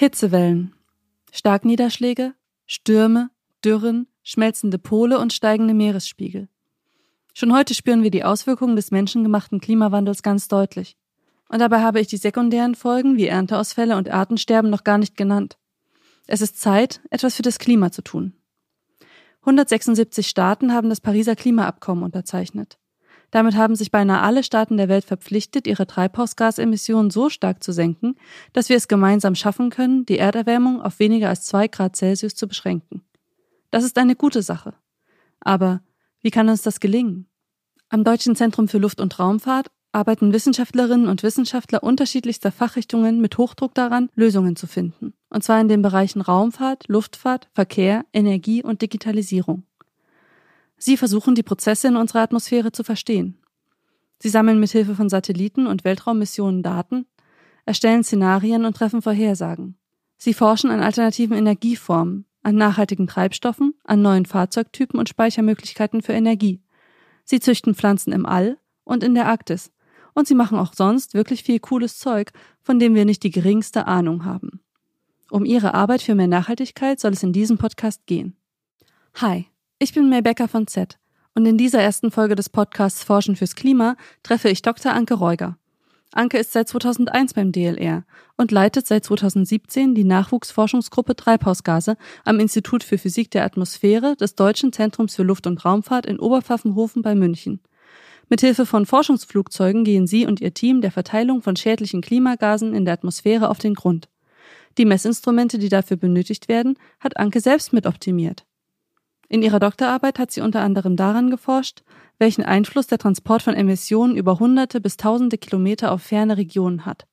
Hitzewellen, 0.00 0.74
Starkniederschläge, 1.30 2.32
Stürme, 2.66 3.28
Dürren, 3.62 4.06
schmelzende 4.22 4.78
Pole 4.78 5.18
und 5.18 5.34
steigende 5.34 5.74
Meeresspiegel. 5.74 6.48
Schon 7.34 7.52
heute 7.52 7.74
spüren 7.74 8.02
wir 8.02 8.10
die 8.10 8.24
Auswirkungen 8.24 8.76
des 8.76 8.90
menschengemachten 8.90 9.60
Klimawandels 9.60 10.22
ganz 10.22 10.48
deutlich. 10.48 10.96
Und 11.50 11.58
dabei 11.58 11.82
habe 11.82 12.00
ich 12.00 12.06
die 12.06 12.16
sekundären 12.16 12.74
Folgen 12.74 13.18
wie 13.18 13.26
Ernteausfälle 13.26 13.96
und 13.96 14.10
Artensterben 14.10 14.70
noch 14.70 14.84
gar 14.84 14.96
nicht 14.96 15.18
genannt. 15.18 15.58
Es 16.26 16.40
ist 16.40 16.58
Zeit, 16.58 17.02
etwas 17.10 17.36
für 17.36 17.42
das 17.42 17.58
Klima 17.58 17.92
zu 17.92 18.02
tun. 18.02 18.32
176 19.40 20.26
Staaten 20.26 20.72
haben 20.72 20.88
das 20.88 21.02
Pariser 21.02 21.36
Klimaabkommen 21.36 22.04
unterzeichnet. 22.04 22.78
Damit 23.30 23.56
haben 23.56 23.76
sich 23.76 23.90
beinahe 23.90 24.22
alle 24.22 24.42
Staaten 24.42 24.76
der 24.76 24.88
Welt 24.88 25.04
verpflichtet, 25.04 25.66
ihre 25.66 25.86
Treibhausgasemissionen 25.86 27.10
so 27.10 27.28
stark 27.28 27.62
zu 27.62 27.72
senken, 27.72 28.16
dass 28.52 28.68
wir 28.68 28.76
es 28.76 28.88
gemeinsam 28.88 29.34
schaffen 29.34 29.70
können, 29.70 30.04
die 30.04 30.18
Erderwärmung 30.18 30.82
auf 30.82 30.98
weniger 30.98 31.28
als 31.28 31.44
zwei 31.44 31.68
Grad 31.68 31.96
Celsius 31.96 32.34
zu 32.34 32.48
beschränken. 32.48 33.02
Das 33.70 33.84
ist 33.84 33.98
eine 33.98 34.16
gute 34.16 34.42
Sache. 34.42 34.74
Aber 35.40 35.82
wie 36.20 36.30
kann 36.30 36.48
uns 36.48 36.62
das 36.62 36.80
gelingen? 36.80 37.26
Am 37.88 38.04
Deutschen 38.04 38.36
Zentrum 38.36 38.68
für 38.68 38.78
Luft- 38.78 39.00
und 39.00 39.18
Raumfahrt 39.18 39.70
arbeiten 39.92 40.32
Wissenschaftlerinnen 40.32 41.08
und 41.08 41.22
Wissenschaftler 41.22 41.82
unterschiedlichster 41.82 42.52
Fachrichtungen 42.52 43.20
mit 43.20 43.38
Hochdruck 43.38 43.74
daran, 43.74 44.08
Lösungen 44.14 44.56
zu 44.56 44.66
finden. 44.66 45.14
Und 45.30 45.42
zwar 45.42 45.60
in 45.60 45.68
den 45.68 45.82
Bereichen 45.82 46.20
Raumfahrt, 46.20 46.84
Luftfahrt, 46.88 47.48
Verkehr, 47.54 48.04
Energie 48.12 48.62
und 48.62 48.82
Digitalisierung. 48.82 49.64
Sie 50.82 50.96
versuchen, 50.96 51.34
die 51.34 51.42
Prozesse 51.42 51.88
in 51.88 51.96
unserer 51.96 52.20
Atmosphäre 52.20 52.72
zu 52.72 52.82
verstehen. 52.82 53.38
Sie 54.18 54.30
sammeln 54.30 54.58
mithilfe 54.58 54.94
von 54.94 55.10
Satelliten 55.10 55.66
und 55.66 55.84
Weltraummissionen 55.84 56.62
Daten, 56.62 57.06
erstellen 57.66 58.02
Szenarien 58.02 58.64
und 58.64 58.76
treffen 58.76 59.02
Vorhersagen. 59.02 59.76
Sie 60.16 60.32
forschen 60.32 60.70
an 60.70 60.80
alternativen 60.80 61.36
Energieformen, 61.36 62.24
an 62.42 62.54
nachhaltigen 62.54 63.06
Treibstoffen, 63.06 63.74
an 63.84 64.00
neuen 64.00 64.24
Fahrzeugtypen 64.24 64.98
und 64.98 65.10
Speichermöglichkeiten 65.10 66.00
für 66.00 66.14
Energie. 66.14 66.62
Sie 67.24 67.40
züchten 67.40 67.74
Pflanzen 67.74 68.12
im 68.12 68.24
All 68.24 68.58
und 68.84 69.04
in 69.04 69.14
der 69.14 69.26
Arktis 69.26 69.70
und 70.14 70.26
sie 70.26 70.34
machen 70.34 70.58
auch 70.58 70.72
sonst 70.72 71.12
wirklich 71.12 71.42
viel 71.42 71.60
cooles 71.60 71.98
Zeug, 71.98 72.32
von 72.62 72.78
dem 72.78 72.94
wir 72.94 73.04
nicht 73.04 73.22
die 73.22 73.30
geringste 73.30 73.86
Ahnung 73.86 74.24
haben. 74.24 74.62
Um 75.30 75.44
ihre 75.44 75.74
Arbeit 75.74 76.00
für 76.00 76.14
mehr 76.14 76.26
Nachhaltigkeit 76.26 76.98
soll 76.98 77.12
es 77.12 77.22
in 77.22 77.34
diesem 77.34 77.58
Podcast 77.58 78.06
gehen. 78.06 78.34
Hi, 79.14 79.46
ich 79.82 79.94
bin 79.94 80.10
May 80.10 80.20
Becker 80.20 80.46
von 80.46 80.66
Z 80.66 80.98
und 81.34 81.46
in 81.46 81.56
dieser 81.56 81.80
ersten 81.80 82.10
Folge 82.10 82.34
des 82.34 82.50
Podcasts 82.50 83.02
Forschen 83.02 83.34
fürs 83.34 83.56
Klima 83.56 83.96
treffe 84.22 84.50
ich 84.50 84.60
Dr. 84.60 84.92
Anke 84.92 85.14
Reuger. 85.14 85.56
Anke 86.12 86.36
ist 86.36 86.52
seit 86.52 86.68
2001 86.68 87.32
beim 87.32 87.50
DLR 87.50 88.04
und 88.36 88.50
leitet 88.50 88.86
seit 88.86 89.06
2017 89.06 89.94
die 89.94 90.04
Nachwuchsforschungsgruppe 90.04 91.16
Treibhausgase 91.16 91.96
am 92.26 92.40
Institut 92.40 92.84
für 92.84 92.98
Physik 92.98 93.30
der 93.30 93.44
Atmosphäre 93.44 94.16
des 94.16 94.34
Deutschen 94.34 94.70
Zentrums 94.74 95.14
für 95.14 95.22
Luft- 95.22 95.46
und 95.46 95.64
Raumfahrt 95.64 96.04
in 96.04 96.20
Oberpfaffenhofen 96.20 97.00
bei 97.00 97.14
München. 97.14 97.60
Mithilfe 98.28 98.66
von 98.66 98.84
Forschungsflugzeugen 98.84 99.84
gehen 99.84 100.06
sie 100.06 100.26
und 100.26 100.42
ihr 100.42 100.52
Team 100.52 100.82
der 100.82 100.92
Verteilung 100.92 101.40
von 101.40 101.56
schädlichen 101.56 102.02
Klimagasen 102.02 102.74
in 102.74 102.84
der 102.84 102.94
Atmosphäre 102.94 103.48
auf 103.48 103.58
den 103.58 103.74
Grund. 103.74 104.10
Die 104.76 104.84
Messinstrumente, 104.84 105.58
die 105.58 105.70
dafür 105.70 105.96
benötigt 105.96 106.48
werden, 106.48 106.76
hat 107.00 107.16
Anke 107.16 107.40
selbst 107.40 107.72
mit 107.72 107.86
optimiert. 107.86 108.44
In 109.32 109.42
ihrer 109.42 109.60
Doktorarbeit 109.60 110.18
hat 110.18 110.32
sie 110.32 110.40
unter 110.40 110.60
anderem 110.60 110.96
daran 110.96 111.30
geforscht, 111.30 111.84
welchen 112.18 112.42
Einfluss 112.42 112.88
der 112.88 112.98
Transport 112.98 113.42
von 113.42 113.54
Emissionen 113.54 114.16
über 114.16 114.40
hunderte 114.40 114.80
bis 114.80 114.96
tausende 114.96 115.38
Kilometer 115.38 115.92
auf 115.92 116.02
ferne 116.02 116.36
Regionen 116.36 116.84
hat, 116.84 117.06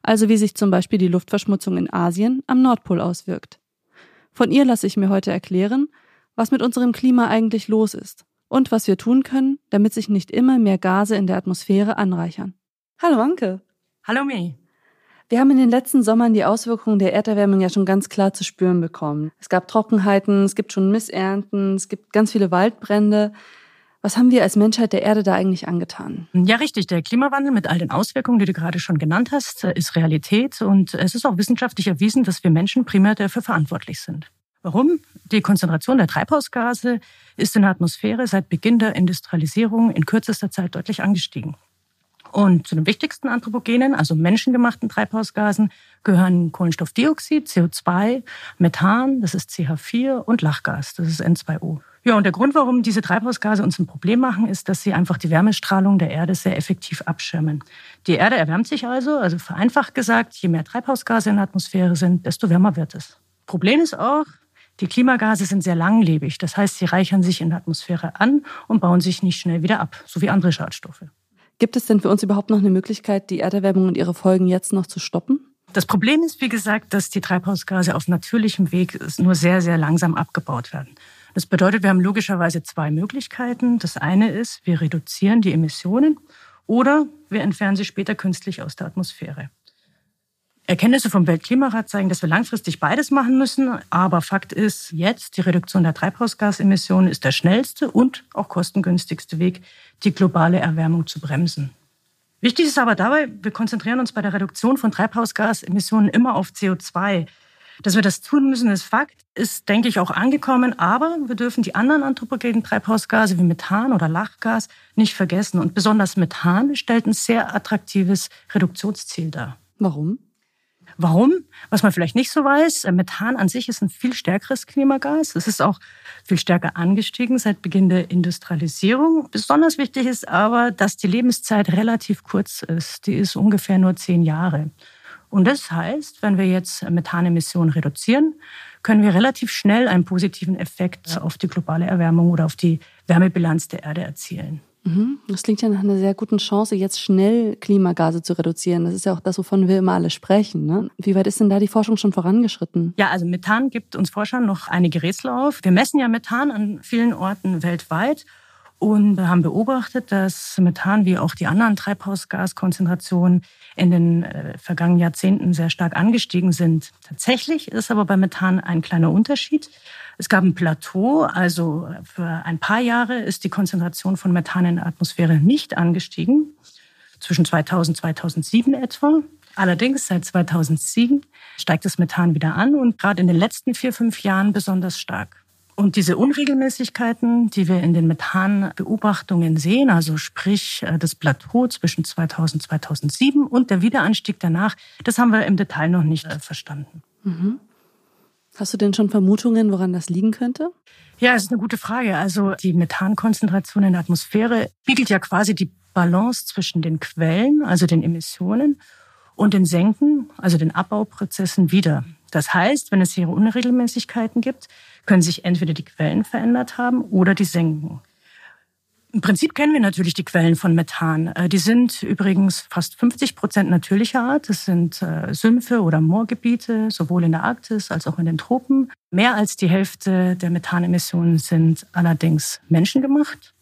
also 0.00 0.28
wie 0.28 0.36
sich 0.36 0.54
zum 0.54 0.70
Beispiel 0.70 1.00
die 1.00 1.08
Luftverschmutzung 1.08 1.76
in 1.76 1.92
Asien 1.92 2.44
am 2.46 2.62
Nordpol 2.62 3.00
auswirkt. 3.00 3.58
Von 4.30 4.52
ihr 4.52 4.64
lasse 4.64 4.86
ich 4.86 4.96
mir 4.96 5.08
heute 5.08 5.32
erklären, 5.32 5.88
was 6.36 6.52
mit 6.52 6.62
unserem 6.62 6.92
Klima 6.92 7.26
eigentlich 7.26 7.66
los 7.66 7.94
ist 7.94 8.24
und 8.46 8.70
was 8.70 8.86
wir 8.86 8.96
tun 8.96 9.24
können, 9.24 9.58
damit 9.70 9.92
sich 9.94 10.08
nicht 10.08 10.30
immer 10.30 10.60
mehr 10.60 10.78
Gase 10.78 11.16
in 11.16 11.26
der 11.26 11.36
Atmosphäre 11.36 11.98
anreichern. 11.98 12.54
Hallo 13.02 13.20
Anke. 13.20 13.60
Hallo 14.04 14.24
Mi. 14.24 14.54
Wir 15.28 15.40
haben 15.40 15.50
in 15.50 15.56
den 15.56 15.70
letzten 15.70 16.02
Sommern 16.02 16.34
die 16.34 16.44
Auswirkungen 16.44 16.98
der 16.98 17.14
Erderwärmung 17.14 17.60
ja 17.60 17.70
schon 17.70 17.86
ganz 17.86 18.08
klar 18.08 18.34
zu 18.34 18.44
spüren 18.44 18.80
bekommen. 18.80 19.32
Es 19.40 19.48
gab 19.48 19.68
Trockenheiten, 19.68 20.44
es 20.44 20.54
gibt 20.54 20.72
schon 20.72 20.90
Missernten, 20.90 21.76
es 21.76 21.88
gibt 21.88 22.12
ganz 22.12 22.32
viele 22.32 22.50
Waldbrände. 22.50 23.32
Was 24.02 24.18
haben 24.18 24.30
wir 24.30 24.42
als 24.42 24.54
Menschheit 24.54 24.92
der 24.92 25.00
Erde 25.00 25.22
da 25.22 25.32
eigentlich 25.32 25.66
angetan? 25.66 26.28
Ja, 26.34 26.56
richtig. 26.56 26.88
Der 26.88 27.00
Klimawandel 27.00 27.52
mit 27.52 27.68
all 27.68 27.78
den 27.78 27.90
Auswirkungen, 27.90 28.38
die 28.38 28.44
du 28.44 28.52
gerade 28.52 28.78
schon 28.78 28.98
genannt 28.98 29.30
hast, 29.32 29.64
ist 29.64 29.96
Realität. 29.96 30.60
Und 30.60 30.92
es 30.92 31.14
ist 31.14 31.24
auch 31.24 31.38
wissenschaftlich 31.38 31.86
erwiesen, 31.86 32.22
dass 32.22 32.44
wir 32.44 32.50
Menschen 32.50 32.84
primär 32.84 33.14
dafür 33.14 33.40
verantwortlich 33.40 34.02
sind. 34.02 34.30
Warum? 34.60 35.00
Die 35.32 35.40
Konzentration 35.40 35.96
der 35.96 36.06
Treibhausgase 36.06 37.00
ist 37.38 37.56
in 37.56 37.62
der 37.62 37.70
Atmosphäre 37.70 38.26
seit 38.26 38.50
Beginn 38.50 38.78
der 38.78 38.94
Industrialisierung 38.94 39.90
in 39.90 40.04
kürzester 40.04 40.50
Zeit 40.50 40.74
deutlich 40.74 41.02
angestiegen. 41.02 41.56
Und 42.34 42.66
zu 42.66 42.74
den 42.74 42.84
wichtigsten 42.84 43.28
Anthropogenen, 43.28 43.94
also 43.94 44.16
menschengemachten 44.16 44.88
Treibhausgasen, 44.88 45.70
gehören 46.02 46.50
Kohlenstoffdioxid, 46.50 47.46
CO2, 47.46 48.24
Methan, 48.58 49.20
das 49.20 49.34
ist 49.34 49.50
CH4 49.50 50.16
und 50.16 50.42
Lachgas, 50.42 50.94
das 50.94 51.06
ist 51.06 51.22
N2O. 51.22 51.78
Ja, 52.02 52.16
und 52.16 52.24
der 52.24 52.32
Grund, 52.32 52.56
warum 52.56 52.82
diese 52.82 53.02
Treibhausgase 53.02 53.62
uns 53.62 53.78
ein 53.78 53.86
Problem 53.86 54.18
machen, 54.18 54.48
ist, 54.48 54.68
dass 54.68 54.82
sie 54.82 54.92
einfach 54.92 55.16
die 55.16 55.30
Wärmestrahlung 55.30 55.96
der 56.00 56.10
Erde 56.10 56.34
sehr 56.34 56.56
effektiv 56.56 57.02
abschirmen. 57.02 57.62
Die 58.08 58.14
Erde 58.14 58.34
erwärmt 58.34 58.66
sich 58.66 58.84
also, 58.84 59.16
also 59.16 59.38
vereinfacht 59.38 59.94
gesagt, 59.94 60.34
je 60.34 60.48
mehr 60.48 60.64
Treibhausgase 60.64 61.30
in 61.30 61.36
der 61.36 61.44
Atmosphäre 61.44 61.94
sind, 61.94 62.26
desto 62.26 62.50
wärmer 62.50 62.74
wird 62.74 62.96
es. 62.96 63.16
Problem 63.46 63.78
ist 63.78 63.96
auch, 63.96 64.24
die 64.80 64.88
Klimagase 64.88 65.46
sind 65.46 65.62
sehr 65.62 65.76
langlebig. 65.76 66.38
Das 66.38 66.56
heißt, 66.56 66.78
sie 66.78 66.86
reichern 66.86 67.22
sich 67.22 67.40
in 67.40 67.50
der 67.50 67.58
Atmosphäre 67.58 68.18
an 68.18 68.44
und 68.66 68.80
bauen 68.80 69.00
sich 69.00 69.22
nicht 69.22 69.38
schnell 69.38 69.62
wieder 69.62 69.78
ab, 69.78 70.02
so 70.04 70.20
wie 70.20 70.30
andere 70.30 70.50
Schadstoffe. 70.50 71.04
Gibt 71.58 71.76
es 71.76 71.86
denn 71.86 72.00
für 72.00 72.10
uns 72.10 72.22
überhaupt 72.22 72.50
noch 72.50 72.58
eine 72.58 72.70
Möglichkeit, 72.70 73.30
die 73.30 73.40
Erderwärmung 73.40 73.88
und 73.88 73.96
ihre 73.96 74.14
Folgen 74.14 74.46
jetzt 74.46 74.72
noch 74.72 74.86
zu 74.86 74.98
stoppen? 74.98 75.40
Das 75.72 75.86
Problem 75.86 76.22
ist, 76.22 76.40
wie 76.40 76.48
gesagt, 76.48 76.94
dass 76.94 77.10
die 77.10 77.20
Treibhausgase 77.20 77.96
auf 77.96 78.06
natürlichem 78.06 78.70
Weg 78.70 78.98
nur 79.18 79.34
sehr, 79.34 79.60
sehr 79.60 79.76
langsam 79.76 80.14
abgebaut 80.14 80.72
werden. 80.72 80.94
Das 81.34 81.46
bedeutet, 81.46 81.82
wir 81.82 81.90
haben 81.90 82.00
logischerweise 82.00 82.62
zwei 82.62 82.92
Möglichkeiten. 82.92 83.80
Das 83.80 83.96
eine 83.96 84.30
ist, 84.30 84.64
wir 84.64 84.80
reduzieren 84.80 85.40
die 85.40 85.52
Emissionen 85.52 86.18
oder 86.66 87.06
wir 87.28 87.40
entfernen 87.40 87.76
sie 87.76 87.84
später 87.84 88.14
künstlich 88.14 88.62
aus 88.62 88.76
der 88.76 88.86
Atmosphäre. 88.86 89.50
Erkenntnisse 90.66 91.10
vom 91.10 91.26
Weltklimarat 91.26 91.90
zeigen, 91.90 92.08
dass 92.08 92.22
wir 92.22 92.28
langfristig 92.28 92.80
beides 92.80 93.10
machen 93.10 93.36
müssen. 93.36 93.78
Aber 93.90 94.22
Fakt 94.22 94.52
ist 94.52 94.92
jetzt, 94.92 95.36
die 95.36 95.42
Reduktion 95.42 95.82
der 95.82 95.92
Treibhausgasemissionen 95.92 97.10
ist 97.10 97.24
der 97.24 97.32
schnellste 97.32 97.90
und 97.90 98.24
auch 98.32 98.48
kostengünstigste 98.48 99.38
Weg, 99.38 99.62
die 100.04 100.14
globale 100.14 100.58
Erwärmung 100.58 101.06
zu 101.06 101.20
bremsen. 101.20 101.70
Wichtig 102.40 102.66
ist 102.66 102.78
aber 102.78 102.94
dabei, 102.94 103.28
wir 103.42 103.50
konzentrieren 103.50 104.00
uns 104.00 104.12
bei 104.12 104.22
der 104.22 104.32
Reduktion 104.32 104.78
von 104.78 104.90
Treibhausgasemissionen 104.90 106.08
immer 106.08 106.34
auf 106.34 106.48
CO2. 106.48 107.26
Dass 107.82 107.94
wir 107.94 108.02
das 108.02 108.22
tun 108.22 108.48
müssen, 108.48 108.70
ist 108.70 108.84
Fakt, 108.84 109.24
ist, 109.34 109.68
denke 109.68 109.88
ich, 109.88 109.98
auch 109.98 110.10
angekommen. 110.10 110.78
Aber 110.78 111.16
wir 111.26 111.34
dürfen 111.34 111.62
die 111.62 111.74
anderen 111.74 112.02
anthropogenen 112.02 112.62
Treibhausgase 112.62 113.38
wie 113.38 113.42
Methan 113.42 113.92
oder 113.92 114.08
Lachgas 114.08 114.68
nicht 114.94 115.14
vergessen. 115.14 115.58
Und 115.58 115.74
besonders 115.74 116.16
Methan 116.16 116.74
stellt 116.76 117.06
ein 117.06 117.12
sehr 117.12 117.54
attraktives 117.54 118.30
Reduktionsziel 118.54 119.30
dar. 119.30 119.58
Warum? 119.78 120.18
Warum? 120.96 121.32
Was 121.70 121.82
man 121.82 121.92
vielleicht 121.92 122.14
nicht 122.14 122.30
so 122.30 122.44
weiß, 122.44 122.84
äh, 122.84 122.92
Methan 122.92 123.36
an 123.36 123.48
sich 123.48 123.68
ist 123.68 123.82
ein 123.82 123.88
viel 123.88 124.12
stärkeres 124.12 124.66
Klimagas. 124.66 125.34
Es 125.34 125.48
ist 125.48 125.60
auch 125.60 125.80
viel 126.24 126.38
stärker 126.38 126.76
angestiegen 126.76 127.38
seit 127.38 127.62
Beginn 127.62 127.88
der 127.88 128.10
Industrialisierung. 128.10 129.28
Besonders 129.30 129.78
wichtig 129.78 130.06
ist 130.06 130.28
aber, 130.28 130.70
dass 130.70 130.96
die 130.96 131.06
Lebenszeit 131.06 131.72
relativ 131.72 132.22
kurz 132.22 132.62
ist. 132.62 133.06
Die 133.06 133.14
ist 133.14 133.36
ungefähr 133.36 133.78
nur 133.78 133.96
zehn 133.96 134.22
Jahre. 134.22 134.70
Und 135.30 135.46
das 135.46 135.70
heißt, 135.70 136.22
wenn 136.22 136.38
wir 136.38 136.46
jetzt 136.46 136.88
Methanemissionen 136.88 137.70
reduzieren, 137.70 138.34
können 138.84 139.02
wir 139.02 139.14
relativ 139.14 139.50
schnell 139.50 139.88
einen 139.88 140.04
positiven 140.04 140.56
Effekt 140.56 141.18
auf 141.20 141.38
die 141.38 141.48
globale 141.48 141.86
Erwärmung 141.86 142.30
oder 142.30 142.44
auf 142.44 142.54
die 142.54 142.78
Wärmebilanz 143.08 143.66
der 143.66 143.82
Erde 143.82 144.02
erzielen. 144.02 144.60
Mhm. 144.84 145.18
Das 145.28 145.42
klingt 145.42 145.62
ja 145.62 145.68
nach 145.68 145.80
einer 145.80 145.96
sehr 145.98 146.14
guten 146.14 146.38
Chance, 146.38 146.74
jetzt 146.74 147.00
schnell 147.00 147.56
Klimagase 147.56 148.22
zu 148.22 148.34
reduzieren. 148.34 148.84
Das 148.84 148.94
ist 148.94 149.06
ja 149.06 149.14
auch 149.14 149.20
das, 149.20 149.38
wovon 149.38 149.66
wir 149.66 149.78
immer 149.78 149.92
alle 149.92 150.10
sprechen. 150.10 150.66
Ne? 150.66 150.90
Wie 150.98 151.14
weit 151.14 151.26
ist 151.26 151.40
denn 151.40 151.48
da 151.48 151.58
die 151.58 151.68
Forschung 151.68 151.96
schon 151.96 152.12
vorangeschritten? 152.12 152.94
Ja, 152.98 153.08
also 153.08 153.24
Methan 153.24 153.70
gibt 153.70 153.96
uns 153.96 154.10
Forschern 154.10 154.46
noch 154.46 154.68
einige 154.68 155.02
Rätsel 155.02 155.30
auf. 155.30 155.60
Wir 155.62 155.72
messen 155.72 155.98
ja 155.98 156.08
Methan 156.08 156.50
an 156.50 156.80
vielen 156.82 157.14
Orten 157.14 157.62
weltweit 157.62 158.26
und 158.78 159.20
haben 159.20 159.42
beobachtet, 159.42 160.12
dass 160.12 160.58
Methan 160.58 161.04
wie 161.04 161.18
auch 161.18 161.34
die 161.34 161.46
anderen 161.46 161.76
Treibhausgaskonzentrationen 161.76 163.42
in 163.76 163.90
den 163.90 164.22
äh, 164.24 164.58
vergangenen 164.58 165.00
Jahrzehnten 165.00 165.54
sehr 165.54 165.70
stark 165.70 165.96
angestiegen 165.96 166.52
sind. 166.52 166.92
Tatsächlich 167.02 167.68
ist 167.68 167.90
aber 167.90 168.04
bei 168.04 168.16
Methan 168.16 168.60
ein 168.60 168.82
kleiner 168.82 169.10
Unterschied. 169.10 169.70
Es 170.18 170.28
gab 170.28 170.44
ein 170.44 170.54
Plateau, 170.54 171.22
also 171.22 171.88
für 172.04 172.24
ein 172.24 172.58
paar 172.58 172.80
Jahre 172.80 173.18
ist 173.18 173.44
die 173.44 173.48
Konzentration 173.48 174.16
von 174.16 174.32
Methan 174.32 174.64
in 174.64 174.76
der 174.76 174.86
Atmosphäre 174.86 175.36
nicht 175.36 175.76
angestiegen. 175.76 176.54
zwischen 177.20 177.46
2000 177.46 177.94
und 177.94 178.00
2007 178.00 178.74
etwa. 178.74 179.22
Allerdings 179.56 180.08
seit 180.08 180.24
2007 180.24 181.22
steigt 181.56 181.84
das 181.84 181.96
Methan 181.96 182.34
wieder 182.34 182.54
an 182.54 182.74
und 182.74 182.98
gerade 182.98 183.20
in 183.22 183.28
den 183.28 183.36
letzten 183.36 183.74
vier, 183.74 183.92
fünf 183.92 184.22
Jahren 184.22 184.52
besonders 184.52 184.98
stark. 185.00 185.43
Und 185.76 185.96
diese 185.96 186.16
Unregelmäßigkeiten, 186.16 187.50
die 187.50 187.66
wir 187.66 187.80
in 187.80 187.94
den 187.94 188.06
Methanbeobachtungen 188.06 189.56
sehen, 189.56 189.90
also 189.90 190.16
sprich 190.16 190.84
äh, 190.84 190.98
das 190.98 191.14
Plateau 191.14 191.66
zwischen 191.66 192.04
2000 192.04 192.54
und 192.54 192.62
2007 192.62 193.46
und 193.46 193.70
der 193.70 193.82
Wiederanstieg 193.82 194.38
danach, 194.38 194.76
das 195.02 195.18
haben 195.18 195.32
wir 195.32 195.46
im 195.46 195.56
Detail 195.56 195.88
noch 195.88 196.04
nicht 196.04 196.26
äh, 196.26 196.38
verstanden. 196.38 197.02
Mhm. 197.24 197.58
Hast 198.56 198.72
du 198.72 198.76
denn 198.76 198.94
schon 198.94 199.10
Vermutungen, 199.10 199.72
woran 199.72 199.92
das 199.92 200.08
liegen 200.08 200.30
könnte? 200.30 200.70
Ja, 201.18 201.32
das 201.32 201.44
ist 201.44 201.52
eine 201.52 201.60
gute 201.60 201.76
Frage. 201.76 202.16
Also 202.16 202.54
die 202.54 202.72
Methankonzentration 202.72 203.82
in 203.82 203.92
der 203.92 204.00
Atmosphäre 204.00 204.70
spiegelt 204.82 205.10
ja 205.10 205.18
quasi 205.18 205.56
die 205.56 205.72
Balance 205.92 206.46
zwischen 206.46 206.82
den 206.82 207.00
Quellen, 207.00 207.62
also 207.64 207.86
den 207.86 208.02
Emissionen, 208.02 208.80
und 209.36 209.54
den 209.54 209.64
Senken, 209.64 210.30
also 210.36 210.58
den 210.58 210.72
Abbauprozessen 210.72 211.72
wider. 211.72 212.04
Das 212.30 212.54
heißt, 212.54 212.92
wenn 212.92 213.00
es 213.00 213.12
hier 213.12 213.28
Unregelmäßigkeiten 213.28 214.40
gibt, 214.40 214.68
können 215.06 215.22
sich 215.22 215.44
entweder 215.44 215.74
die 215.74 215.84
Quellen 215.84 216.24
verändert 216.24 216.78
haben 216.78 217.02
oder 217.02 217.34
die 217.34 217.44
Senken. 217.44 218.00
Im 219.14 219.20
Prinzip 219.20 219.54
kennen 219.54 219.72
wir 219.72 219.80
natürlich 219.80 220.14
die 220.14 220.24
Quellen 220.24 220.56
von 220.56 220.74
Methan. 220.74 221.28
Äh, 221.28 221.48
die 221.48 221.58
sind 221.58 222.02
übrigens 222.02 222.66
fast 222.68 222.98
50 222.98 223.36
Prozent 223.36 223.70
natürlicher 223.70 224.20
Art. 224.20 224.48
Das 224.48 224.64
sind 224.64 225.00
äh, 225.02 225.32
Sümpfe 225.32 225.82
oder 225.82 226.00
Moorgebiete, 226.00 226.90
sowohl 226.90 227.22
in 227.22 227.30
der 227.30 227.44
Arktis 227.44 227.92
als 227.92 228.08
auch 228.08 228.18
in 228.18 228.24
den 228.24 228.38
Tropen. 228.38 228.90
Mehr 229.12 229.36
als 229.36 229.54
die 229.54 229.68
Hälfte 229.68 230.34
der 230.34 230.50
Methanemissionen 230.50 231.38
sind 231.38 231.86
allerdings 231.92 232.60
menschengemacht. 232.68 233.54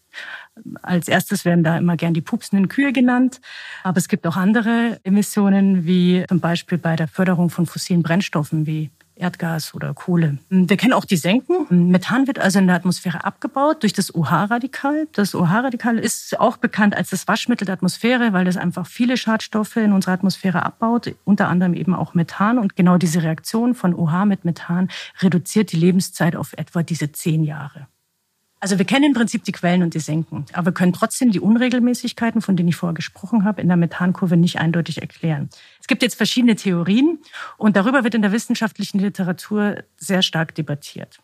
Als 0.80 1.08
erstes 1.08 1.44
werden 1.44 1.64
da 1.64 1.76
immer 1.76 1.98
gern 1.98 2.14
die 2.14 2.22
pupsenden 2.22 2.68
Kühe 2.68 2.94
genannt. 2.94 3.42
Aber 3.82 3.98
es 3.98 4.08
gibt 4.08 4.26
auch 4.26 4.36
andere 4.36 5.00
Emissionen, 5.04 5.84
wie 5.84 6.24
zum 6.28 6.40
Beispiel 6.40 6.78
bei 6.78 6.96
der 6.96 7.08
Förderung 7.08 7.50
von 7.50 7.66
fossilen 7.66 8.02
Brennstoffen 8.02 8.66
wie 8.66 8.90
Erdgas 9.16 9.74
oder 9.74 9.94
Kohle. 9.94 10.38
Wir 10.48 10.76
kennen 10.76 10.92
auch 10.92 11.04
die 11.04 11.16
Senken. 11.16 11.90
Methan 11.90 12.26
wird 12.26 12.38
also 12.38 12.58
in 12.58 12.66
der 12.66 12.76
Atmosphäre 12.76 13.24
abgebaut 13.24 13.82
durch 13.82 13.92
das 13.92 14.14
OH-Radikal. 14.14 15.06
Das 15.12 15.34
OH-Radikal 15.34 15.98
ist 15.98 16.38
auch 16.40 16.56
bekannt 16.56 16.96
als 16.96 17.10
das 17.10 17.28
Waschmittel 17.28 17.64
der 17.66 17.74
Atmosphäre, 17.74 18.32
weil 18.32 18.44
das 18.44 18.56
einfach 18.56 18.86
viele 18.86 19.16
Schadstoffe 19.16 19.76
in 19.76 19.92
unserer 19.92 20.14
Atmosphäre 20.14 20.64
abbaut, 20.64 21.14
unter 21.24 21.48
anderem 21.48 21.74
eben 21.74 21.94
auch 21.94 22.14
Methan. 22.14 22.58
Und 22.58 22.76
genau 22.76 22.96
diese 22.96 23.22
Reaktion 23.22 23.74
von 23.74 23.94
OH 23.94 24.24
mit 24.24 24.44
Methan 24.44 24.88
reduziert 25.20 25.72
die 25.72 25.76
Lebenszeit 25.76 26.36
auf 26.36 26.52
etwa 26.54 26.82
diese 26.82 27.12
zehn 27.12 27.44
Jahre. 27.44 27.86
Also 28.62 28.78
wir 28.78 28.84
kennen 28.84 29.06
im 29.06 29.12
Prinzip 29.12 29.42
die 29.42 29.50
Quellen 29.50 29.82
und 29.82 29.92
die 29.92 29.98
Senken, 29.98 30.46
aber 30.52 30.66
wir 30.66 30.72
können 30.72 30.92
trotzdem 30.92 31.32
die 31.32 31.40
Unregelmäßigkeiten, 31.40 32.40
von 32.40 32.54
denen 32.54 32.68
ich 32.68 32.76
vorher 32.76 32.94
gesprochen 32.94 33.44
habe, 33.44 33.60
in 33.60 33.66
der 33.66 33.76
Methankurve 33.76 34.36
nicht 34.36 34.60
eindeutig 34.60 35.02
erklären. 35.02 35.50
Es 35.80 35.88
gibt 35.88 36.00
jetzt 36.00 36.14
verschiedene 36.14 36.54
Theorien 36.54 37.18
und 37.56 37.74
darüber 37.74 38.04
wird 38.04 38.14
in 38.14 38.22
der 38.22 38.30
wissenschaftlichen 38.30 39.00
Literatur 39.00 39.82
sehr 39.96 40.22
stark 40.22 40.54
debattiert. 40.54 41.18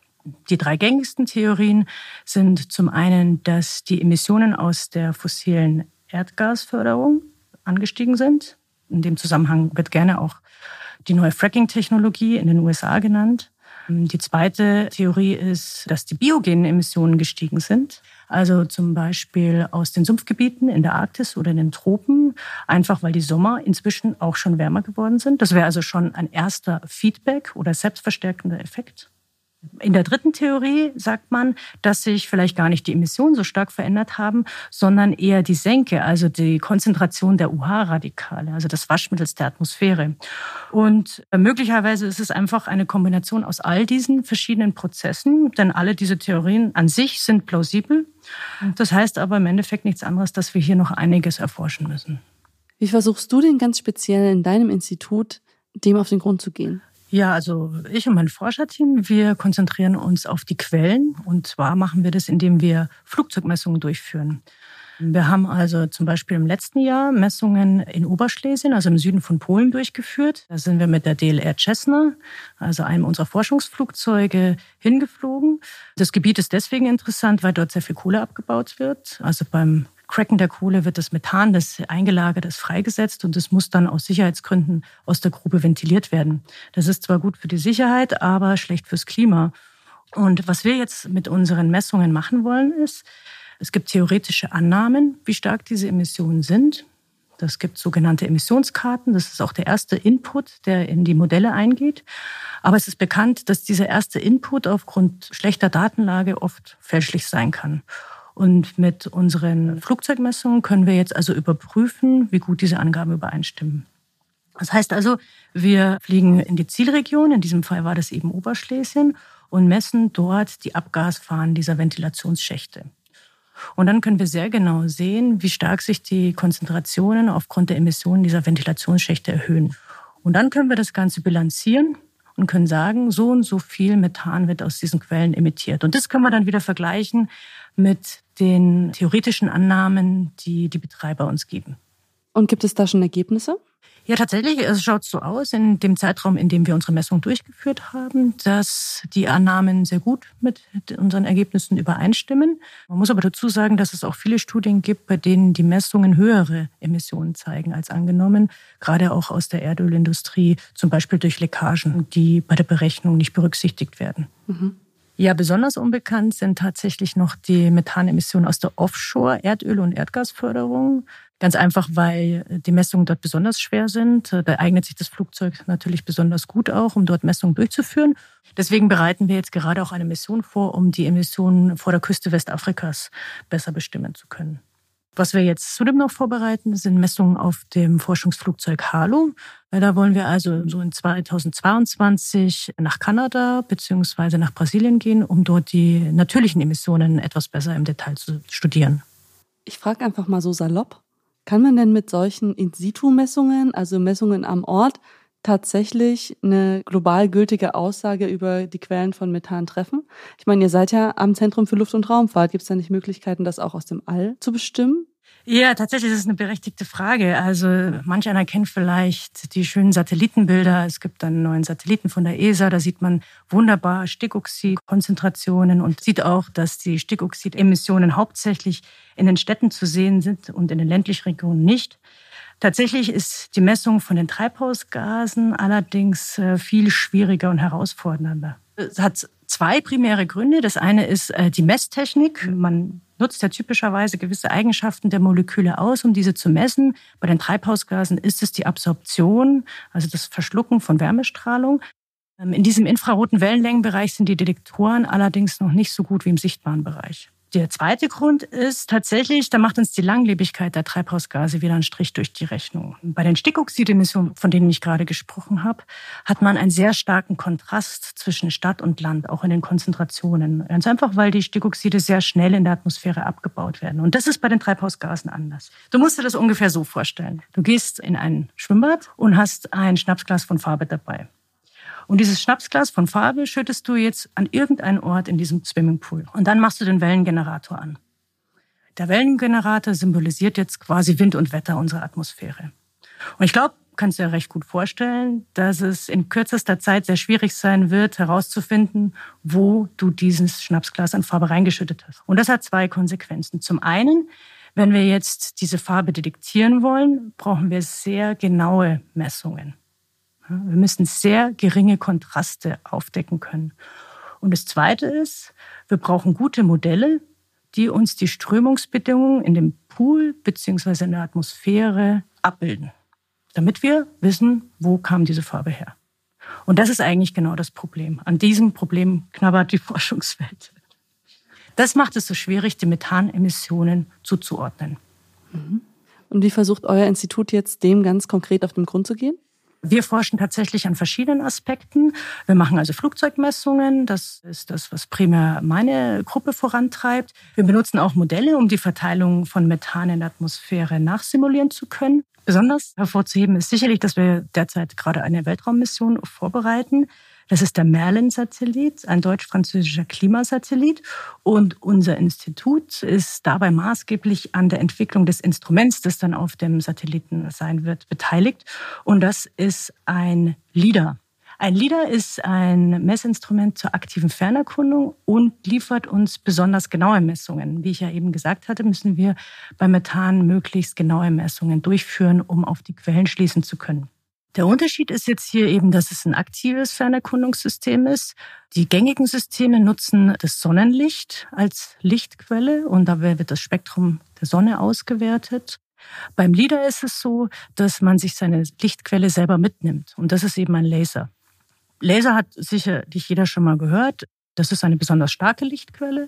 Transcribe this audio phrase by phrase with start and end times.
[0.49, 1.87] Die drei gängigsten Theorien
[2.25, 7.21] sind zum einen, dass die Emissionen aus der fossilen Erdgasförderung
[7.63, 8.57] angestiegen sind.
[8.89, 10.35] In dem Zusammenhang wird gerne auch
[11.07, 13.49] die neue Fracking-Technologie in den USA genannt.
[13.89, 18.03] Die zweite Theorie ist, dass die biogenen Emissionen gestiegen sind.
[18.27, 22.35] Also zum Beispiel aus den Sumpfgebieten in der Arktis oder in den Tropen,
[22.67, 25.41] einfach weil die Sommer inzwischen auch schon wärmer geworden sind.
[25.41, 29.09] Das wäre also schon ein erster Feedback oder selbstverstärkender Effekt.
[29.81, 33.73] In der dritten Theorie sagt man, dass sich vielleicht gar nicht die Emissionen so stark
[33.73, 39.47] verändert haben, sondern eher die Senke, also die Konzentration der UH-Radikale, also des Waschmittels der
[39.47, 40.15] Atmosphäre.
[40.71, 45.93] Und äh, möglicherweise ist es einfach eine Kombination aus all diesen verschiedenen Prozessen, denn alle
[45.93, 48.07] diese Theorien an sich sind plausibel.
[48.75, 52.21] Das heißt aber im Endeffekt nichts anderes, dass wir hier noch einiges erforschen müssen.
[52.77, 55.41] Wie versuchst du denn ganz speziell in deinem Institut,
[55.75, 56.81] dem auf den Grund zu gehen?
[57.09, 61.15] Ja, also ich und mein Forscherteam, wir konzentrieren uns auf die Quellen.
[61.25, 64.43] Und zwar machen wir das, indem wir Flugzeugmessungen durchführen.
[65.01, 69.39] Wir haben also zum Beispiel im letzten Jahr Messungen in Oberschlesien, also im Süden von
[69.39, 70.45] Polen, durchgeführt.
[70.49, 72.13] Da sind wir mit der DLR Cessna,
[72.57, 75.61] also einem unserer Forschungsflugzeuge, hingeflogen.
[75.95, 79.21] Das Gebiet ist deswegen interessant, weil dort sehr viel Kohle abgebaut wird.
[79.23, 83.69] Also beim Cracken der Kohle wird das Methan, das eingelagert ist, freigesetzt und es muss
[83.69, 86.43] dann aus Sicherheitsgründen aus der Grube ventiliert werden.
[86.73, 89.53] Das ist zwar gut für die Sicherheit, aber schlecht fürs Klima.
[90.15, 93.05] Und was wir jetzt mit unseren Messungen machen wollen, ist,
[93.59, 96.85] es gibt theoretische Annahmen, wie stark diese Emissionen sind.
[97.37, 99.13] Das gibt sogenannte Emissionskarten.
[99.13, 102.03] Das ist auch der erste Input, der in die Modelle eingeht.
[102.63, 107.83] Aber es ist bekannt, dass dieser erste Input aufgrund schlechter Datenlage oft fälschlich sein kann.
[108.39, 113.85] Und mit unseren Flugzeugmessungen können wir jetzt also überprüfen, wie gut diese Angaben übereinstimmen.
[114.57, 115.17] Das heißt also,
[115.53, 119.17] wir fliegen in die Zielregion, in diesem Fall war das eben Oberschlesien,
[119.49, 122.85] und messen dort die Abgasfahren dieser Ventilationsschächte.
[123.75, 128.23] Und dann können wir sehr genau sehen, wie stark sich die Konzentrationen aufgrund der Emissionen
[128.23, 129.75] dieser Ventilationsschächte erhöhen.
[130.23, 131.97] Und dann können wir das Ganze bilanzieren
[132.37, 135.83] und können sagen, so und so viel Methan wird aus diesen Quellen emittiert.
[135.83, 137.29] Und das können wir dann wieder vergleichen
[137.75, 141.77] mit den theoretischen Annahmen, die die Betreiber uns geben.
[142.33, 143.57] Und gibt es da schon Ergebnisse?
[144.09, 147.93] Ja, tatsächlich, es schaut so aus, in dem Zeitraum, in dem wir unsere Messung durchgeführt
[147.93, 150.63] haben, dass die Annahmen sehr gut mit
[150.97, 152.59] unseren Ergebnissen übereinstimmen.
[152.87, 156.17] Man muss aber dazu sagen, dass es auch viele Studien gibt, bei denen die Messungen
[156.17, 162.41] höhere Emissionen zeigen als angenommen, gerade auch aus der Erdölindustrie, zum Beispiel durch Leckagen, die
[162.41, 164.25] bei der Berechnung nicht berücksichtigt werden.
[164.47, 164.77] Mhm.
[165.21, 171.07] Ja, besonders unbekannt sind tatsächlich noch die Methanemissionen aus der Offshore-Erdöl- und Erdgasförderung.
[171.39, 174.31] Ganz einfach, weil die Messungen dort besonders schwer sind.
[174.31, 178.13] Da eignet sich das Flugzeug natürlich besonders gut auch, um dort Messungen durchzuführen.
[178.55, 182.31] Deswegen bereiten wir jetzt gerade auch eine Mission vor, um die Emissionen vor der Küste
[182.31, 183.11] Westafrikas
[183.49, 184.61] besser bestimmen zu können.
[185.19, 189.31] Was wir jetzt zudem noch vorbereiten, sind Messungen auf dem Forschungsflugzeug Halo.
[189.69, 194.37] Da wollen wir also so in 2022 nach Kanada bzw.
[194.37, 199.03] nach Brasilien gehen, um dort die natürlichen Emissionen etwas besser im Detail zu studieren.
[199.65, 201.01] Ich frage einfach mal so salopp,
[201.43, 205.01] Kann man denn mit solchen In-situ-Messungen, also Messungen am Ort,
[205.43, 210.07] tatsächlich eine global gültige Aussage über die Quellen von Methan treffen?
[210.37, 212.51] Ich meine, ihr seid ja am Zentrum für Luft- und Raumfahrt.
[212.51, 215.07] Gibt es da nicht Möglichkeiten, das auch aus dem All zu bestimmen?
[215.45, 217.41] Ja, tatsächlich ist es eine berechtigte Frage.
[217.41, 217.67] Also
[218.03, 220.85] manch einer kennt vielleicht die schönen Satellitenbilder.
[220.85, 222.69] Es gibt dann neuen Satelliten von der ESA.
[222.69, 228.81] Da sieht man wunderbar Stickoxidkonzentrationen und sieht auch, dass die Stickoxidemissionen hauptsächlich
[229.15, 231.99] in den Städten zu sehen sind und in den ländlichen Regionen nicht.
[232.59, 238.57] Tatsächlich ist die Messung von den Treibhausgasen allerdings äh, viel schwieriger und herausfordernder.
[238.75, 240.61] Es hat zwei primäre Gründe.
[240.61, 242.49] Das eine ist äh, die Messtechnik.
[242.51, 246.95] Man nutzt ja typischerweise gewisse Eigenschaften der Moleküle aus, um diese zu messen.
[247.19, 251.81] Bei den Treibhausgasen ist es die Absorption, also das Verschlucken von Wärmestrahlung.
[252.39, 256.37] Ähm, in diesem infraroten Wellenlängenbereich sind die Detektoren allerdings noch nicht so gut wie im
[256.37, 257.31] sichtbaren Bereich.
[257.55, 262.13] Der zweite Grund ist tatsächlich, da macht uns die Langlebigkeit der Treibhausgase wieder einen Strich
[262.13, 262.95] durch die Rechnung.
[263.01, 265.83] Bei den Stickoxidemissionen, von denen ich gerade gesprochen habe,
[266.25, 270.63] hat man einen sehr starken Kontrast zwischen Stadt und Land, auch in den Konzentrationen.
[270.67, 273.99] Ganz einfach, weil die Stickoxide sehr schnell in der Atmosphäre abgebaut werden.
[273.99, 275.71] Und das ist bei den Treibhausgasen anders.
[275.89, 277.41] Du musst dir das ungefähr so vorstellen.
[277.53, 281.27] Du gehst in ein Schwimmbad und hast ein Schnapsglas von Farbe dabei.
[282.09, 286.25] Und dieses Schnapsglas von Farbe schüttest du jetzt an irgendeinen Ort in diesem Swimmingpool.
[286.33, 287.99] Und dann machst du den Wellengenerator an.
[288.97, 292.71] Der Wellengenerator symbolisiert jetzt quasi Wind und Wetter unserer Atmosphäre.
[293.37, 297.15] Und ich glaube, kannst du dir recht gut vorstellen, dass es in kürzester Zeit sehr
[297.15, 299.13] schwierig sein wird, herauszufinden,
[299.43, 302.23] wo du dieses Schnapsglas an Farbe reingeschüttet hast.
[302.25, 303.61] Und das hat zwei Konsequenzen.
[303.61, 304.29] Zum einen,
[304.73, 309.75] wenn wir jetzt diese Farbe detektieren wollen, brauchen wir sehr genaue Messungen.
[310.49, 313.73] Wir müssen sehr geringe Kontraste aufdecken können.
[314.39, 315.53] Und das Zweite ist,
[315.87, 317.21] wir brauchen gute Modelle,
[317.75, 322.91] die uns die Strömungsbedingungen in dem Pool beziehungsweise in der Atmosphäre abbilden,
[323.53, 325.95] damit wir wissen, wo kam diese Farbe her.
[326.65, 328.21] Und das ist eigentlich genau das Problem.
[328.25, 330.73] An diesem Problem knabbert die Forschungswelt.
[331.75, 334.97] Das macht es so schwierig, die Methanemissionen zuzuordnen.
[335.51, 335.81] Mhm.
[336.29, 339.37] Und wie versucht euer Institut jetzt dem ganz konkret auf den Grund zu gehen?
[339.81, 342.13] Wir forschen tatsächlich an verschiedenen Aspekten.
[342.45, 344.05] Wir machen also Flugzeugmessungen.
[344.05, 347.33] Das ist das, was primär meine Gruppe vorantreibt.
[347.55, 352.23] Wir benutzen auch Modelle, um die Verteilung von Methan in der Atmosphäre nachsimulieren zu können.
[352.45, 357.07] Besonders hervorzuheben ist sicherlich, dass wir derzeit gerade eine Weltraummission vorbereiten.
[357.49, 361.01] Das ist der Merlin-Satellit, ein deutsch-französischer Klimasatellit.
[361.41, 366.79] Und unser Institut ist dabei maßgeblich an der Entwicklung des Instruments, das dann auf dem
[366.79, 368.65] Satelliten sein wird, beteiligt.
[369.03, 371.17] Und das ist ein LIDAR.
[371.57, 377.83] Ein LIDAR ist ein Messinstrument zur aktiven Fernerkundung und liefert uns besonders genaue Messungen.
[377.83, 379.33] Wie ich ja eben gesagt hatte, müssen wir
[379.79, 384.07] beim Methan möglichst genaue Messungen durchführen, um auf die Quellen schließen zu können.
[384.59, 388.35] Der Unterschied ist jetzt hier eben, dass es ein aktives Fernerkundungssystem ist.
[388.75, 394.81] Die gängigen Systeme nutzen das Sonnenlicht als Lichtquelle und dabei wird das Spektrum der Sonne
[394.81, 395.77] ausgewertet.
[396.35, 400.57] Beim LIDAR ist es so, dass man sich seine Lichtquelle selber mitnimmt und das ist
[400.57, 401.29] eben ein Laser.
[402.01, 404.25] Laser hat sicherlich jeder schon mal gehört.
[404.55, 406.27] Das ist eine besonders starke Lichtquelle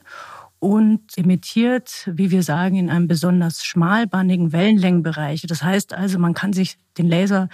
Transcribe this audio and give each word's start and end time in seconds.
und 0.59 1.01
emittiert, 1.17 2.09
wie 2.09 2.31
wir 2.31 2.43
sagen, 2.43 2.77
in 2.77 2.89
einem 2.89 3.09
besonders 3.09 3.65
schmalbandigen 3.65 4.53
Wellenlängenbereich. 4.53 5.41
Das 5.47 5.63
heißt 5.63 5.93
also, 5.93 6.17
man 6.17 6.33
kann 6.33 6.53
sich 6.53 6.77
den 6.97 7.09
Laser 7.09 7.49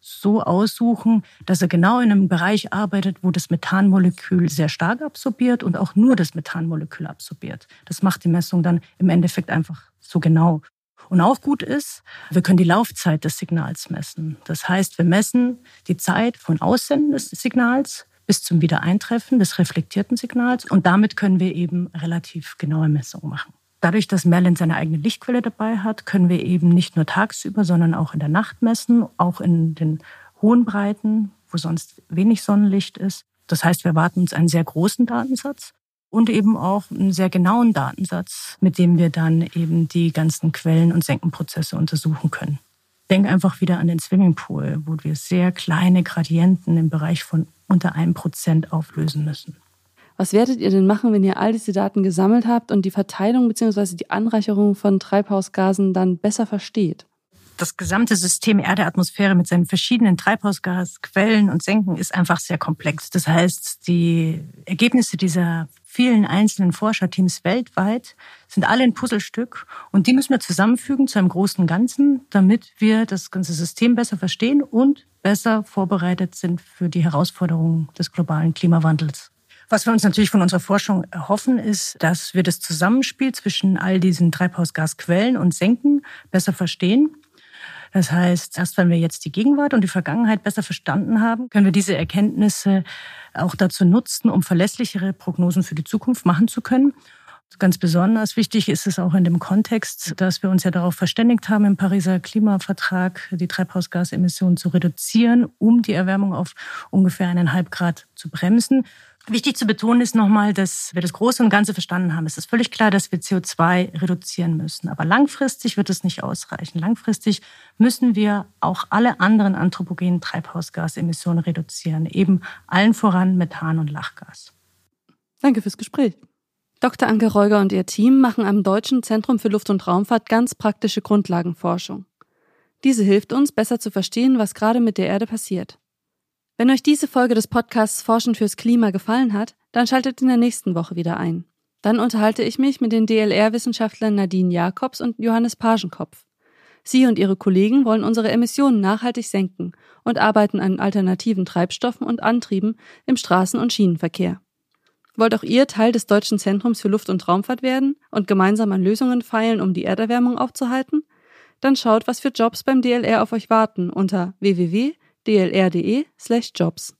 so 0.00 0.42
aussuchen, 0.42 1.22
dass 1.46 1.62
er 1.62 1.68
genau 1.68 2.00
in 2.00 2.10
einem 2.10 2.28
Bereich 2.28 2.72
arbeitet, 2.72 3.18
wo 3.22 3.30
das 3.30 3.50
Methanmolekül 3.50 4.48
sehr 4.48 4.68
stark 4.68 5.02
absorbiert 5.02 5.62
und 5.62 5.76
auch 5.76 5.94
nur 5.94 6.16
das 6.16 6.34
Methanmolekül 6.34 7.06
absorbiert. 7.06 7.68
Das 7.84 8.02
macht 8.02 8.24
die 8.24 8.28
Messung 8.28 8.62
dann 8.62 8.80
im 8.98 9.08
Endeffekt 9.10 9.50
einfach 9.50 9.82
so 10.00 10.20
genau. 10.20 10.62
Und 11.08 11.20
auch 11.20 11.40
gut 11.40 11.62
ist, 11.62 12.02
wir 12.30 12.40
können 12.42 12.56
die 12.56 12.64
Laufzeit 12.64 13.24
des 13.24 13.36
Signals 13.36 13.90
messen. 13.90 14.36
Das 14.44 14.68
heißt, 14.68 14.96
wir 14.96 15.04
messen 15.04 15.58
die 15.88 15.96
Zeit 15.96 16.36
von 16.36 16.60
Aussenden 16.60 17.12
des 17.12 17.30
Signals 17.30 18.06
bis 18.26 18.42
zum 18.42 18.60
Wiedereintreffen 18.60 19.40
des 19.40 19.58
reflektierten 19.58 20.16
Signals 20.16 20.64
und 20.64 20.86
damit 20.86 21.16
können 21.16 21.40
wir 21.40 21.54
eben 21.54 21.88
relativ 21.88 22.56
genaue 22.58 22.88
Messungen 22.88 23.28
machen. 23.28 23.52
Dadurch, 23.80 24.08
dass 24.08 24.26
Merlin 24.26 24.56
seine 24.56 24.76
eigene 24.76 24.98
Lichtquelle 24.98 25.40
dabei 25.40 25.78
hat, 25.78 26.04
können 26.04 26.28
wir 26.28 26.44
eben 26.44 26.68
nicht 26.68 26.96
nur 26.96 27.06
tagsüber, 27.06 27.64
sondern 27.64 27.94
auch 27.94 28.12
in 28.12 28.20
der 28.20 28.28
Nacht 28.28 28.60
messen, 28.60 29.06
auch 29.16 29.40
in 29.40 29.74
den 29.74 30.00
hohen 30.42 30.64
Breiten, 30.64 31.32
wo 31.48 31.56
sonst 31.56 32.02
wenig 32.08 32.42
Sonnenlicht 32.42 32.98
ist. 32.98 33.24
Das 33.46 33.64
heißt, 33.64 33.84
wir 33.84 33.90
erwarten 33.90 34.20
uns 34.20 34.32
einen 34.32 34.48
sehr 34.48 34.64
großen 34.64 35.06
Datensatz 35.06 35.72
und 36.10 36.28
eben 36.28 36.56
auch 36.56 36.84
einen 36.90 37.12
sehr 37.12 37.30
genauen 37.30 37.72
Datensatz, 37.72 38.58
mit 38.60 38.78
dem 38.78 38.98
wir 38.98 39.10
dann 39.10 39.42
eben 39.54 39.88
die 39.88 40.12
ganzen 40.12 40.52
Quellen- 40.52 40.92
und 40.92 41.04
Senkenprozesse 41.04 41.76
untersuchen 41.76 42.30
können. 42.30 42.58
Denk 43.08 43.26
einfach 43.26 43.60
wieder 43.60 43.78
an 43.78 43.88
den 43.88 43.98
Swimmingpool, 43.98 44.82
wo 44.84 44.96
wir 45.02 45.16
sehr 45.16 45.52
kleine 45.52 46.02
Gradienten 46.02 46.76
im 46.76 46.90
Bereich 46.90 47.24
von 47.24 47.48
unter 47.66 47.94
einem 47.94 48.14
Prozent 48.14 48.72
auflösen 48.72 49.24
müssen. 49.24 49.56
Was 50.20 50.34
werdet 50.34 50.60
ihr 50.60 50.68
denn 50.68 50.86
machen, 50.86 51.14
wenn 51.14 51.24
ihr 51.24 51.38
all 51.38 51.52
diese 51.52 51.72
Daten 51.72 52.02
gesammelt 52.02 52.46
habt 52.46 52.72
und 52.72 52.82
die 52.82 52.90
Verteilung 52.90 53.48
bzw. 53.48 53.96
die 53.96 54.10
Anreicherung 54.10 54.74
von 54.74 55.00
Treibhausgasen 55.00 55.94
dann 55.94 56.18
besser 56.18 56.44
versteht? 56.44 57.06
Das 57.56 57.78
gesamte 57.78 58.14
System 58.16 58.58
Erdeatmosphäre 58.58 59.34
mit 59.34 59.46
seinen 59.46 59.64
verschiedenen 59.64 60.18
Treibhausgasquellen 60.18 61.48
und 61.48 61.62
Senken 61.62 61.96
ist 61.96 62.14
einfach 62.14 62.38
sehr 62.38 62.58
komplex. 62.58 63.08
Das 63.08 63.26
heißt, 63.28 63.88
die 63.88 64.42
Ergebnisse 64.66 65.16
dieser 65.16 65.68
vielen 65.82 66.26
einzelnen 66.26 66.72
Forscherteams 66.72 67.42
weltweit 67.42 68.14
sind 68.46 68.68
alle 68.68 68.84
ein 68.84 68.92
Puzzlestück 68.92 69.66
und 69.90 70.06
die 70.06 70.12
müssen 70.12 70.34
wir 70.34 70.40
zusammenfügen 70.40 71.08
zu 71.08 71.18
einem 71.18 71.30
großen 71.30 71.66
Ganzen, 71.66 72.26
damit 72.28 72.74
wir 72.76 73.06
das 73.06 73.30
ganze 73.30 73.54
System 73.54 73.94
besser 73.94 74.18
verstehen 74.18 74.62
und 74.62 75.06
besser 75.22 75.64
vorbereitet 75.64 76.34
sind 76.34 76.60
für 76.60 76.90
die 76.90 77.04
Herausforderungen 77.04 77.88
des 77.98 78.12
globalen 78.12 78.52
Klimawandels. 78.52 79.29
Was 79.70 79.86
wir 79.86 79.92
uns 79.92 80.02
natürlich 80.02 80.30
von 80.30 80.42
unserer 80.42 80.58
Forschung 80.58 81.04
erhoffen, 81.12 81.56
ist, 81.58 81.94
dass 82.02 82.34
wir 82.34 82.42
das 82.42 82.58
Zusammenspiel 82.58 83.30
zwischen 83.30 83.78
all 83.78 84.00
diesen 84.00 84.32
Treibhausgasquellen 84.32 85.36
und 85.36 85.54
Senken 85.54 86.04
besser 86.32 86.52
verstehen. 86.52 87.14
Das 87.92 88.10
heißt, 88.10 88.58
erst 88.58 88.76
wenn 88.76 88.90
wir 88.90 88.98
jetzt 88.98 89.24
die 89.24 89.30
Gegenwart 89.30 89.72
und 89.72 89.82
die 89.82 89.88
Vergangenheit 89.88 90.42
besser 90.42 90.64
verstanden 90.64 91.20
haben, 91.20 91.48
können 91.50 91.66
wir 91.66 91.72
diese 91.72 91.96
Erkenntnisse 91.96 92.82
auch 93.32 93.54
dazu 93.54 93.84
nutzen, 93.84 94.28
um 94.28 94.42
verlässlichere 94.42 95.12
Prognosen 95.12 95.62
für 95.62 95.76
die 95.76 95.84
Zukunft 95.84 96.26
machen 96.26 96.48
zu 96.48 96.62
können. 96.62 96.92
Ganz 97.58 97.76
besonders 97.78 98.36
wichtig 98.36 98.68
ist 98.68 98.86
es 98.86 98.98
auch 98.98 99.12
in 99.12 99.24
dem 99.24 99.38
Kontext, 99.38 100.14
dass 100.16 100.42
wir 100.42 100.50
uns 100.50 100.64
ja 100.64 100.70
darauf 100.70 100.94
verständigt 100.94 101.48
haben, 101.48 101.64
im 101.64 101.76
Pariser 101.76 102.20
Klimavertrag 102.20 103.28
die 103.32 103.48
Treibhausgasemissionen 103.48 104.56
zu 104.56 104.68
reduzieren, 104.70 105.46
um 105.58 105.82
die 105.82 105.92
Erwärmung 105.92 106.32
auf 106.32 106.54
ungefähr 106.90 107.28
eineinhalb 107.28 107.70
Grad 107.70 108.06
zu 108.14 108.30
bremsen. 108.30 108.86
Wichtig 109.26 109.56
zu 109.56 109.66
betonen 109.66 110.00
ist 110.00 110.14
nochmal, 110.14 110.54
dass 110.54 110.94
wir 110.94 111.02
das 111.02 111.12
Große 111.12 111.42
und 111.42 111.50
Ganze 111.50 111.74
verstanden 111.74 112.16
haben. 112.16 112.24
Es 112.24 112.38
ist 112.38 112.48
völlig 112.48 112.70
klar, 112.70 112.90
dass 112.90 113.12
wir 113.12 113.20
CO2 113.20 114.00
reduzieren 114.00 114.56
müssen. 114.56 114.88
Aber 114.88 115.04
langfristig 115.04 115.76
wird 115.76 115.90
es 115.90 116.02
nicht 116.02 116.22
ausreichen. 116.22 116.78
Langfristig 116.78 117.42
müssen 117.76 118.14
wir 118.14 118.46
auch 118.60 118.84
alle 118.88 119.20
anderen 119.20 119.54
anthropogenen 119.54 120.20
Treibhausgasemissionen 120.20 121.44
reduzieren, 121.44 122.06
eben 122.06 122.40
allen 122.66 122.94
voran 122.94 123.36
Methan 123.36 123.78
und 123.78 123.90
Lachgas. 123.90 124.52
Danke 125.42 125.60
fürs 125.60 125.76
Gespräch. 125.76 126.16
Dr. 126.80 127.08
Anke 127.08 127.30
Reuger 127.30 127.60
und 127.60 127.72
ihr 127.72 127.84
Team 127.84 128.20
machen 128.20 128.46
am 128.46 128.62
Deutschen 128.62 129.02
Zentrum 129.02 129.38
für 129.38 129.48
Luft- 129.48 129.68
und 129.68 129.86
Raumfahrt 129.86 130.30
ganz 130.30 130.54
praktische 130.54 131.02
Grundlagenforschung. 131.02 132.06
Diese 132.84 133.04
hilft 133.04 133.34
uns, 133.34 133.52
besser 133.52 133.78
zu 133.78 133.90
verstehen, 133.90 134.38
was 134.38 134.54
gerade 134.54 134.80
mit 134.80 134.96
der 134.96 135.06
Erde 135.06 135.26
passiert. 135.26 135.78
Wenn 136.56 136.70
euch 136.70 136.82
diese 136.82 137.06
Folge 137.06 137.34
des 137.34 137.48
Podcasts 137.48 138.00
Forschen 138.00 138.34
fürs 138.34 138.56
Klima 138.56 138.92
gefallen 138.92 139.34
hat, 139.34 139.56
dann 139.72 139.86
schaltet 139.86 140.22
in 140.22 140.28
der 140.28 140.38
nächsten 140.38 140.74
Woche 140.74 140.96
wieder 140.96 141.18
ein. 141.18 141.44
Dann 141.82 142.00
unterhalte 142.00 142.42
ich 142.42 142.58
mich 142.58 142.80
mit 142.80 142.92
den 142.92 143.06
DLR-Wissenschaftlern 143.06 144.14
Nadine 144.14 144.52
Jakobs 144.52 145.02
und 145.02 145.18
Johannes 145.18 145.56
Pagenkopf. 145.56 146.24
Sie 146.82 147.06
und 147.06 147.18
ihre 147.18 147.36
Kollegen 147.36 147.84
wollen 147.84 148.04
unsere 148.04 148.30
Emissionen 148.30 148.80
nachhaltig 148.80 149.26
senken 149.26 149.72
und 150.02 150.16
arbeiten 150.16 150.60
an 150.60 150.80
alternativen 150.80 151.44
Treibstoffen 151.44 152.06
und 152.06 152.22
Antrieben 152.22 152.76
im 153.04 153.16
Straßen- 153.16 153.60
und 153.60 153.70
Schienenverkehr. 153.70 154.40
Wollt 155.16 155.34
auch 155.34 155.42
ihr 155.42 155.66
Teil 155.66 155.90
des 155.92 156.06
Deutschen 156.06 156.38
Zentrums 156.38 156.80
für 156.80 156.88
Luft- 156.88 157.10
und 157.10 157.28
Raumfahrt 157.28 157.62
werden 157.62 157.96
und 158.10 158.26
gemeinsam 158.26 158.72
an 158.72 158.82
Lösungen 158.82 159.20
feilen, 159.22 159.60
um 159.60 159.74
die 159.74 159.84
Erderwärmung 159.84 160.38
aufzuhalten? 160.38 161.04
Dann 161.60 161.76
schaut, 161.76 162.06
was 162.06 162.20
für 162.20 162.28
Jobs 162.28 162.62
beim 162.62 162.82
DLR 162.82 163.22
auf 163.22 163.32
euch 163.32 163.48
warten 163.50 163.90
unter 163.90 164.34
www.dlr.de/jobs. 164.40 166.94